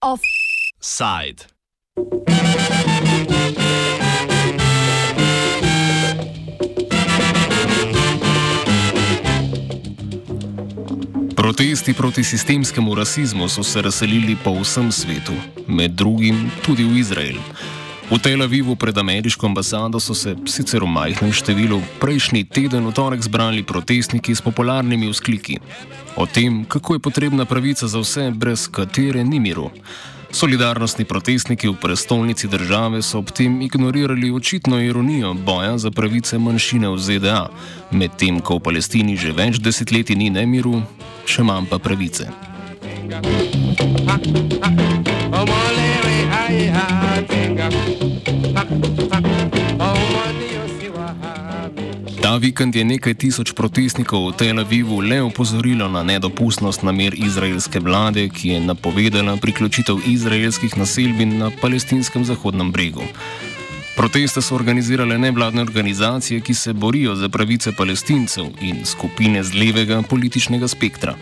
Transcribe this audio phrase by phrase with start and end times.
[0.00, 1.44] Offside.
[11.36, 15.32] Protesti proti sistemskemu rasizmu so se razselili po vsem svetu,
[15.66, 17.36] med drugim tudi v Izrael.
[18.10, 22.92] V Tel Avivu pred ameriško ambasado so se sicer v majhnem številu prejšnji teden v
[22.92, 25.56] torek zbrali protestniki s popularnimi vzkliki
[26.16, 29.70] o tem, kako je potrebna pravica za vse, brez katere ni miru.
[30.34, 36.88] Solidarnostni protestniki v prestolnici države so ob tem ignorirali očitno ironijo boja za pravice manjšine
[36.88, 37.48] v ZDA,
[37.90, 40.82] medtem ko v Palestini že več desetletij ni nemiru,
[41.24, 42.53] še manj pa pravice.
[43.04, 43.10] Ta
[52.40, 58.28] vikend je nekaj tisoč protestnikov v Tel Avivu le opozorilo na nedopustnost namer izraelske vlade,
[58.32, 63.04] ki je napovedala priključitev izraelskih naselbin na palestinskem zahodnem bregu.
[63.96, 70.02] Proteste so organizirale nevladne organizacije, ki se borijo za pravice palestincev in skupine z levega
[70.02, 71.14] političnega spektra.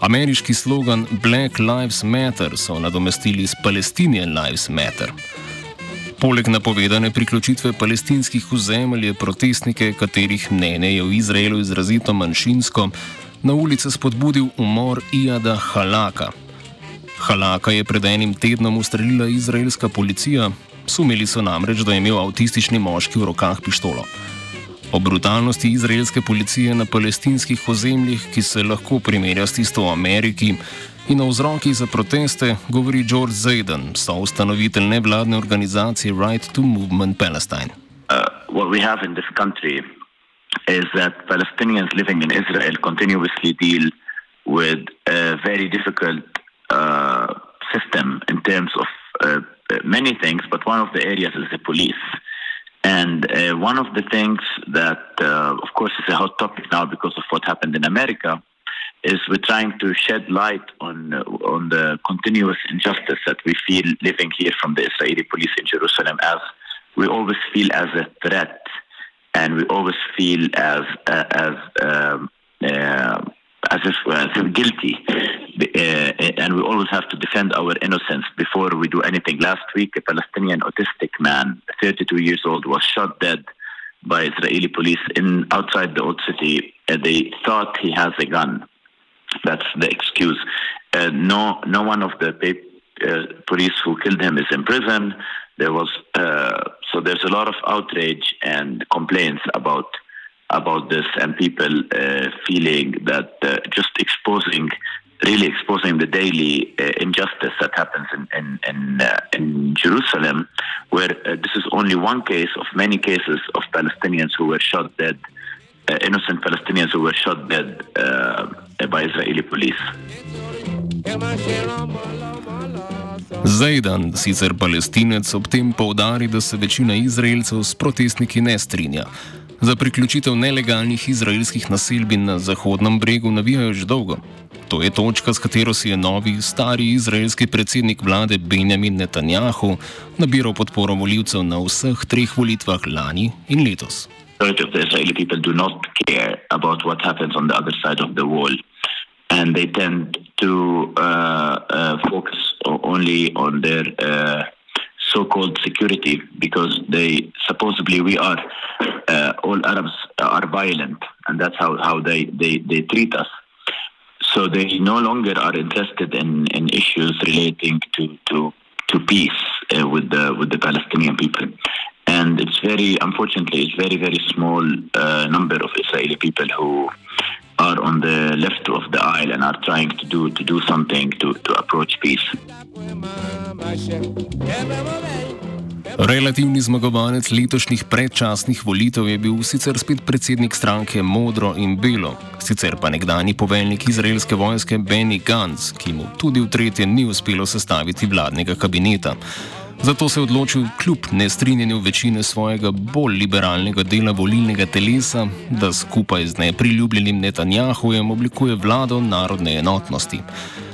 [0.00, 5.12] Ameriški slogan Black Lives Matter so nadomestili s Palestinian Lives Matter.
[6.20, 12.90] Poleg napovedane priključitve palestinskih ozemelj je protestnike, katerih mnenje je v Izraelu izrazito manjšinsko,
[13.42, 16.30] na ulice spodbudil umor Iada Halaka.
[17.18, 20.50] Halaka je pred enim tednom ustrelila izraelska policija,
[20.88, 24.04] Sumili so namreč, da je imel avtistični moški v rokah pištolo.
[24.92, 30.54] O brutalnosti izraelske policije na palestinskih ozemljih, ki se lahko primerja s tisto v Ameriki,
[31.08, 37.68] in o vzrokih za proteste, govori George Zayden, soustanovitelj nevladne organizacije Right to Movement Palestine.
[38.08, 38.24] Uh,
[40.68, 43.90] Is that Palestinians living in Israel continuously deal
[44.46, 46.24] with a very difficult
[46.70, 47.26] uh,
[47.72, 48.88] system in terms of
[49.24, 49.40] uh,
[49.84, 52.04] many things, but one of the areas is the police.
[52.88, 56.86] And uh, one of the things that, uh, of course, is a hot topic now
[56.86, 58.42] because of what happened in America,
[59.04, 61.22] is we're trying to shed light on uh,
[61.54, 66.16] on the continuous injustice that we feel living here from the Israeli police in Jerusalem,
[66.22, 66.40] as
[66.96, 68.62] we always feel as a threat,
[69.34, 72.30] and we always feel as uh, as um,
[72.64, 73.20] uh,
[73.70, 75.14] as if, as if guilty, uh,
[75.60, 79.38] and we always have to defend our innocence before we do anything.
[79.38, 83.44] Last week, a Palestinian autistic man, 32 years old, was shot dead
[84.04, 86.74] by Israeli police in outside the old city.
[86.88, 88.64] Uh, they thought he has a gun.
[89.44, 90.38] That's the excuse.
[90.92, 92.30] Uh, no, no one of the
[93.06, 95.14] uh, police who killed him is in prison.
[95.58, 99.86] There was uh, so there's a lot of outrage and complaints about
[100.50, 104.70] about this and people uh, feeling that uh, just exposing,
[105.24, 110.48] really exposing the daily uh, injustice that happens in in in, uh, in Jerusalem,
[110.90, 114.96] where uh, this is only one case of many cases of Palestinians who were shot
[114.96, 115.18] dead,
[115.90, 117.68] uh, innocent Palestinians who were shot dead
[118.90, 119.82] by Israeli police.
[123.44, 129.04] Zajdan, sicer palestinec, ob tem poudari, da se večina Izraelcev s protestniki ne strinja.
[129.60, 134.16] Za priključitev nelegalnih izraelskih naselbin na Zahodnem bregu navijajo že dolgo.
[134.68, 139.76] To je točka, s katero si je novi, stari izraelski predsednik vlade Benjamin Netanjahu
[140.18, 144.08] nabiral podporo voljivcev na vseh treh volitvah lani in letos.
[149.30, 150.52] And they tend to
[150.96, 154.42] uh, uh, focus only on their uh,
[155.12, 158.40] so-called security because they supposedly we are
[159.08, 163.26] uh, all Arabs are violent and that's how, how they, they, they treat us.
[164.32, 168.52] So they no longer are interested in, in issues relating to to,
[168.88, 169.30] to peace
[169.74, 171.48] uh, with the with the Palestinian people,
[172.06, 174.62] and it's very unfortunately it's very very small
[174.94, 176.90] uh, number of Israeli people who
[177.58, 181.10] are on the left of the aisle and are trying to do to do something
[181.20, 182.26] to, to approach peace.
[185.98, 192.76] Relativni zmagovalec letošnjih predčasnih volitev je bil sicer spet predsednik stranke Modro in Belo, sicer
[192.78, 198.06] pa nekdani poveljnik izraelske vojske Benny Gantz, ki mu tudi v tretje ni uspelo sestaviti
[198.06, 199.16] vladnega kabineta.
[199.82, 206.26] Zato se je odločil, kljub nestrinjenju večine svojega bolj liberalnega dela volilnega telesa, da skupaj
[206.26, 210.20] z nepriljubljenim Netanjahujem oblikuje vlado narodne enotnosti.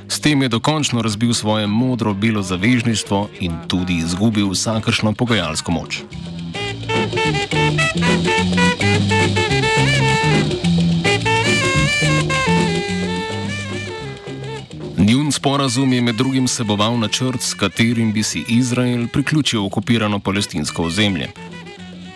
[0.08, 6.02] S tem je dokončno razbil svoje modro-belo zavežništvo in tudi izgubil vsakršno pogajalsko moč.
[14.98, 20.82] Njun sporazum je med drugim seboval načrt, s katerim bi si Izrael priključil okupirano palestinsko
[20.82, 21.28] ozemlje,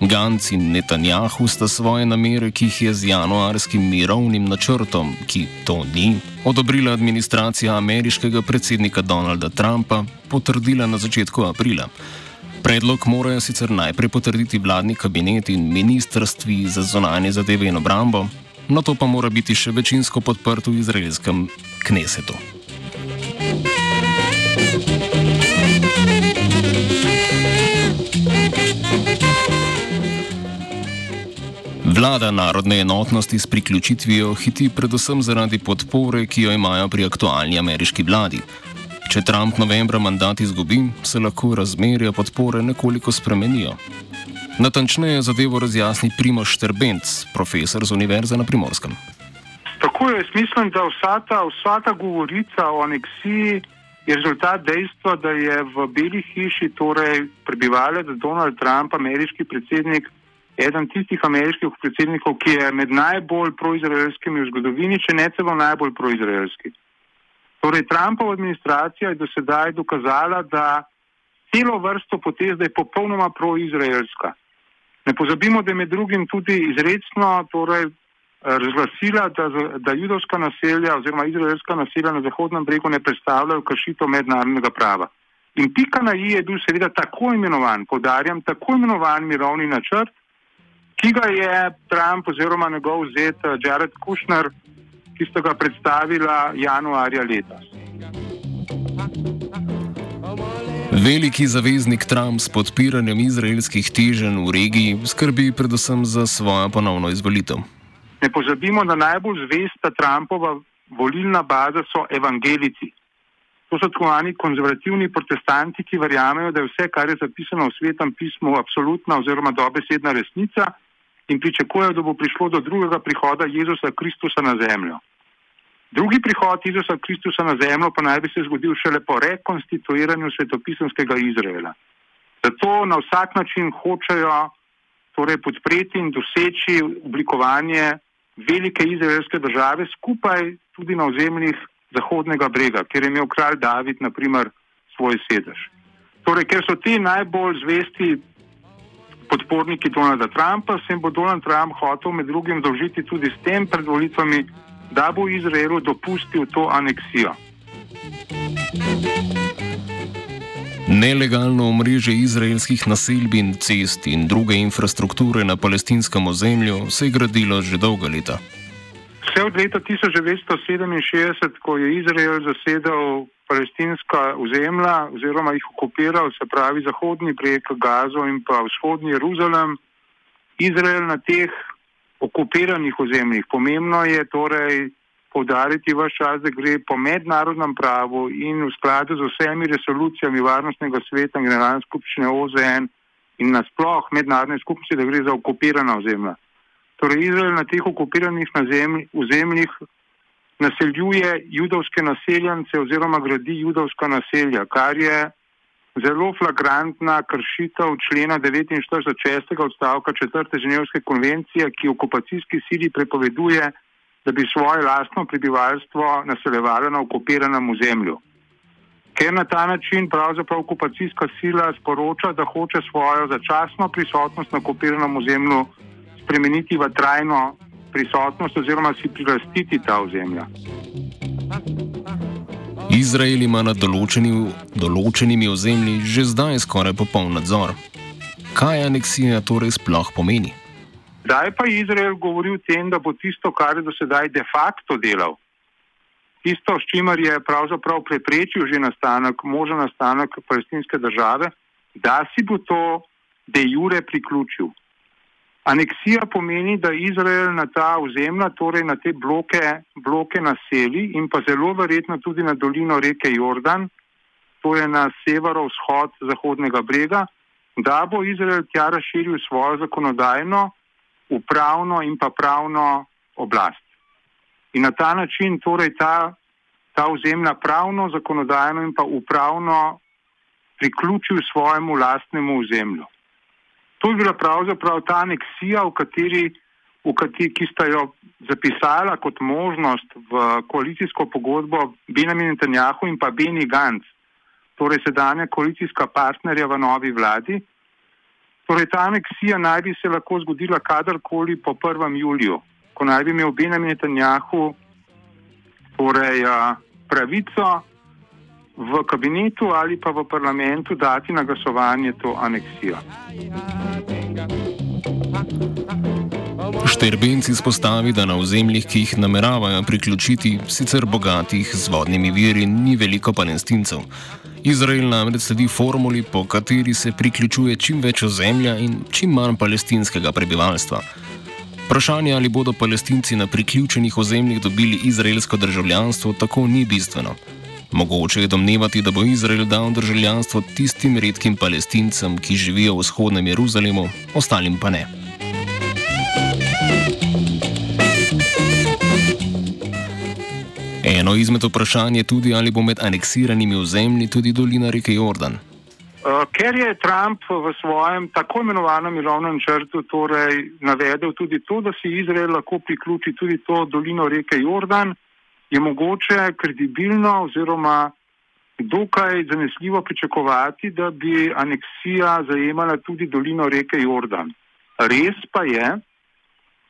[0.00, 5.83] Ganc in Netanjahu sta svoje namere, ki jih je z januarskim mirovnim načrtom, ki to
[5.95, 11.89] ni, odobrila administracija ameriškega predsednika Donalda Trumpa, potrdila na začetku aprila.
[12.62, 18.27] Predlog morajo sicer najprej potrditi vladni kabinet in ministrstvi za zonanje zadeve in obrambo,
[18.69, 21.49] na to pa mora biti še večinsko podprt v izraelskem
[21.83, 22.39] knesetu.
[31.99, 38.03] Vlada narodne enotnosti s priključitvijo hiti predvsem zaradi podpore, ki jo imajo pri aktualni ameriški
[38.03, 38.39] vladi.
[39.11, 43.73] Če Trump novembra mandat izgubi, se lahko razmerja podpore nekoliko spremenijo.
[44.59, 48.95] Natančneje zadevo razjasni Primoš Šterbenc, profesor z Univerze na Primorskem.
[49.83, 53.62] Tako je, mislim, da vsa ta, vsa ta govorica o aneksiji
[54.06, 60.06] je rezultat dejstva, da je v Beli hiši, torej prebivalec Donald Trump, ameriški predsednik,
[60.59, 65.95] eden tistih ameriških predsednikov, ki je med najbolj proizraelskimi v zgodovini, če ne celo najbolj
[65.95, 66.73] proizraelski.
[67.63, 70.83] Torej, Trumpova administracija je do sedaj dokazala, da
[71.55, 74.35] celo vrsto potez je popolnoma proizraelska.
[75.07, 77.89] Ne pozabimo, da je med drugim tudi izredno torej,
[78.43, 84.71] razglasila, da, da judovska naselja oziroma izraelska naselja na Zahodnem bregu ne predstavljajo kršitev mednarodnega
[84.71, 85.09] prava.
[85.55, 90.13] In pika na i je bil seveda tako imenovan, podarjam, tako imenovan mirovni načrt,
[90.99, 94.50] ki ga je Trump oziroma njegov zet Jared Kushner
[95.19, 97.65] ki sta ga predstavila januarja letos.
[100.93, 107.59] Veliki zaveznik Trump s podpiranjem izraelskih teženj v regiji skrbi predvsem za svojo ponovno izvolitev.
[108.23, 110.59] Ne pozabimo, da najbolj zvesta Trumpova
[110.99, 112.91] volilna baza so evangelici.
[113.69, 117.75] To so tako imenovani konzervativni protestanti, ki verjamejo, da je vse, kar je zapisano v
[117.79, 120.73] svetem pismu, absolutna oziroma dobesedna resnica
[121.29, 124.99] in pričakujejo, da bo prišlo do drugega prihoda Jezusa Kristusa na zemljo.
[125.91, 131.15] Drugi prihod Jezusa Kristusa na zemljo pa naj bi se zgodil šele po rekonstituiranju svetopisanskega
[131.31, 131.73] Izraela.
[132.45, 134.51] Zato na vsak način hočejo
[135.17, 137.99] torej, podpreti in doseči oblikovanje
[138.51, 141.57] velike izraelske države skupaj tudi na ozemljih
[141.91, 144.51] Zahodnega brega, kjer je imel kralj David naprimer
[144.97, 145.59] svoj sedež.
[146.29, 148.09] Torej, ker so ti najbolj zvesti
[149.31, 153.67] podporniki Donalda Trumpa, se jim bo Donald Trump hotel med drugim dolžiti tudi s tem
[153.67, 154.45] pred volitvami,
[154.91, 157.35] da bo Izraelu dopustil to aneksijo.
[160.89, 167.77] Nelegalno omrežje izraelskih naselbin, cest in druge infrastrukture na palestinskem ozemlju se je gradilo že
[167.77, 168.39] dolga leta.
[169.23, 176.85] Vse od leta 1967, ko je Izrael zasedal palestinska ozemlja oziroma jih okupiral, se pravi
[176.85, 179.77] Zahodni breg Gazo in pa vzhodni Jeruzalem,
[180.59, 181.53] Izrael na teh
[182.21, 183.45] okupiranih ozemljih.
[183.50, 184.91] Pomembno je torej
[185.33, 191.00] povdariti vse čas, da gre po mednarodnem pravu in v skladu z vsemi resolucijami Varnostnega
[191.09, 192.89] sveta, Generalne skupščine OZN
[193.39, 196.35] in nasploh mednarodne skupnosti, da gre za okupirana ozemlja.
[196.99, 198.50] Torej Izrael na teh okupiranih
[199.14, 199.71] ozemljih
[200.59, 205.31] naseljuje judovske naseljence oziroma gradi judovska naselja, kar je
[206.05, 209.65] zelo flagrantna kršitev člena 49.
[209.65, 210.61] odstavka 4.
[210.62, 213.71] ženevske konvencije, ki okupacijski sili prepoveduje,
[214.25, 218.19] da bi svoje lastno prebivalstvo naseljevalo na okupiranem ozemlju.
[219.15, 225.17] Ker na ta način pravzaprav okupacijska sila sporoča, da hoče svojo začasno prisotnost na okupiranem
[225.17, 225.65] ozemlju
[226.23, 227.57] spremeniti v trajno
[227.92, 230.47] prisotnost oziroma si prilastiti ta ozemlja.
[232.90, 234.30] Izrael ima nad določeni,
[234.75, 237.75] določenimi ozemlji že zdaj skoraj popoln nadzor.
[238.59, 240.54] Kaj aneksija torej sploh pomeni?
[241.25, 244.97] Zdaj pa Izrael govori o tem, da bo tisto, kar je do sedaj de facto
[244.97, 245.37] delal,
[246.42, 251.50] tisto, s čimer je pravzaprav preprečil že nastanek, možen nastanek palestinske države,
[251.95, 253.02] da si bo to
[253.47, 254.73] de jure priključil.
[255.69, 259.61] Aneksija pomeni, da Izrael na ta ozemlja, torej na te bloke,
[260.01, 263.85] bloke naseli in pa zelo verjetno tudi na dolino reke Jordan,
[264.63, 267.27] to je na severovzhod Zahodnega brega,
[267.77, 270.71] da bo Izrael tja razširil svojo zakonodajno,
[271.37, 273.05] upravno in pa pravno
[273.37, 273.85] oblast.
[274.73, 276.33] In na ta način torej ta,
[276.97, 279.99] ta ozemlja pravno, zakonodajno in pa upravno
[280.81, 283.05] priključil svojemu lastnemu ozemlju.
[283.99, 286.43] To je bila pravzaprav ta aneksija, v kateri
[287.14, 288.12] kateri, ki sta jo
[288.49, 294.07] zapisala kot možnost v koalicijsko pogodbo Benjamin Netanjahu in pa Beni Gantz,
[294.76, 297.61] torej sedanja koalicijska partnerja v novi vladi.
[298.69, 302.17] Torej, ta aneksija naj bi se lahko zgodila kadarkoli po 1.
[302.17, 302.61] juliju,
[302.95, 304.75] ko naj bi imel Benjamin Netanjahu
[305.97, 306.45] torej,
[307.09, 307.83] pravico
[308.78, 312.97] v kabinetu ali pa v parlamentu dati na glasovanje to aneksijo.
[316.87, 322.97] Šterbenci izpostavi, da na ozemljih, ki jih nameravajo priključiti, sicer bogatih z vodnimi viri, ni
[322.97, 323.99] veliko palestincev.
[324.64, 330.32] Izrael namreč sledi formuli, po kateri se priključuje čim več ozemlja in čim manj palestinskega
[330.32, 331.00] prebivalstva.
[331.87, 337.35] Vprašanje, ali bodo palestinci na priključenih ozemljih dobili izraelsko državljanstvo, tako ni bistveno.
[337.92, 343.47] Mogoče je domnevati, da bo Izrael dal državljanstvo tistim redkim palestincem, ki živijo v vzhodnem
[343.47, 345.07] Jeruzalemu, ostalim pa ne.
[351.04, 355.59] Eno izmed vprašanj je tudi, ali bo med aneksiranimi ozemlji tudi dolina reke Jordan.
[356.28, 361.92] Uh, ker je Trump v svojem tako imenovanem mirovnem črtu torej navedel tudi to, da
[362.02, 365.14] si Izrael lahko priključi tudi to dolino reke Jordan,
[365.71, 368.11] je mogoče kredibilno oziroma
[368.79, 374.53] dokaj zanesljivo pričakovati, da bi aneksija zajemala tudi dolino reke Jordan.
[374.99, 375.97] Res pa je,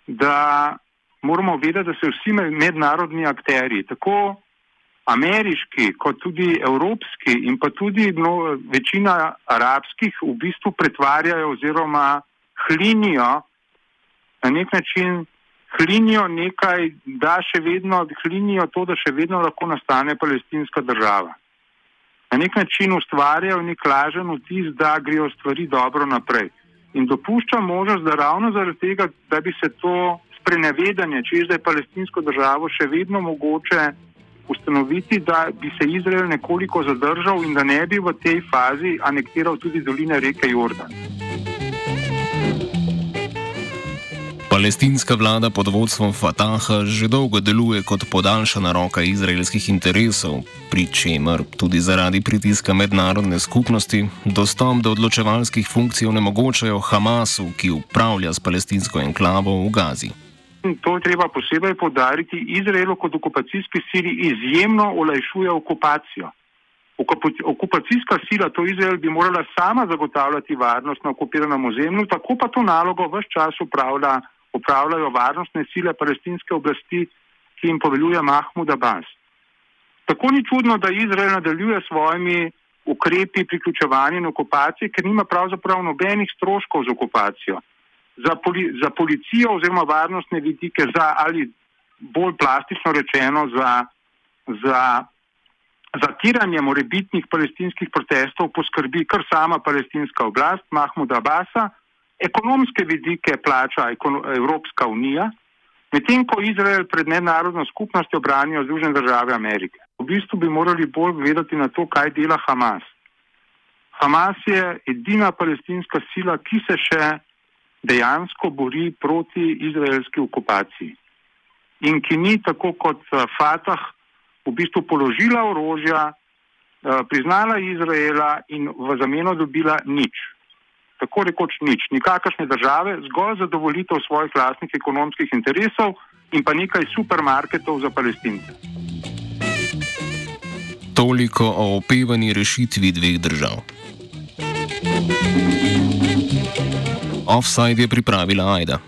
[0.07, 0.77] da
[1.23, 4.37] moramo vedeti, da se vsi mednarodni akteri, tako
[5.05, 12.21] ameriški kot tudi evropski in pa tudi no, večina arabskih, v bistvu pretvarjajo oziroma
[12.67, 13.31] hlinijo
[14.43, 15.25] na nek način
[15.77, 21.35] hlinijo nekaj, da še vedno hlinijo to, da še vedno lahko nastane palestinska država.
[22.33, 26.51] Na nek način ustvarjajo nek lažen vtis, da grejo stvari dobro naprej.
[26.95, 32.21] In dopušča možnost, da ravno zaradi tega, da bi se to sprenevedanje, če je palestinsko
[32.25, 33.91] državo še vedno mogoče
[34.49, 39.57] ustanoviti, da bi se Izrael nekoliko zadržal in da ne bi v tej fazi anektiral
[39.57, 40.93] tudi doline reke Jordan.
[44.59, 51.47] Palestinska vlada pod vodstvom Fataha že dolgo deluje kot podaljšana roka izraelskih interesov, pri čemer
[51.61, 58.99] tudi zaradi pritiska mednarodne skupnosti dostop do odločevalskih funkcij onemogočajo Hamasu, ki upravlja s palestinsko
[58.99, 60.11] enklavo v Gazi.
[60.83, 62.37] To je treba posebej podariti.
[62.59, 66.35] Izraelu kot okupacijski sili izjemno olajšuje okupacijo.
[67.55, 72.63] Okupacijska sila, to Izrael, bi morala sama zagotavljati varnost na okupiranem ozemlju, tako pa to
[72.63, 74.19] nalogo vse čas upravlja
[74.59, 77.07] upravljajo varnostne sile palestinske oblasti,
[77.59, 79.07] ki jim poveljuje Mahmud Abbas.
[80.09, 82.51] Tako ni čudno, da Izrael nadaljuje svojimi
[82.89, 87.61] ukrepi priključevanja in okupacije, ker nima pravzaprav nobenih stroškov z okupacijo.
[88.17, 91.51] Za, poli, za policijo oziroma varnostne vidike, za, ali
[92.01, 93.85] bolj plastično rečeno, za,
[94.65, 94.81] za
[96.03, 101.69] zatiranje morebitnih palestinskih protestov poskrbi kar sama palestinska oblast Mahmuda Abasa,
[102.19, 103.91] ekonomske vidike plača
[104.37, 105.31] Evropska unija,
[105.93, 109.79] medtem ko Izrael pred mednarodno skupnostjo branijo Združene države Amerike.
[109.99, 112.83] V bistvu bi morali bolj gledati na to, kaj dela Hamas.
[114.01, 117.19] Hamas je edina palestinska sila, ki se še
[117.83, 120.95] dejansko bori proti izraelski okupaciji
[121.81, 123.79] in ki ni tako kot eh, Fatah
[124.47, 130.15] v bistvu položila orožja, eh, priznala Izraela in v zameno dobila nič
[131.19, 135.99] tako rekoč nič, nikakršne države, zgolj zadovoljitev svojih vlastnih ekonomskih interesov
[136.31, 138.55] in pa nekaj supermarketov za palestince.
[140.95, 143.67] Toliko o opevani rešitvi dveh držav.
[147.27, 148.79] Offside je pripravila Aida.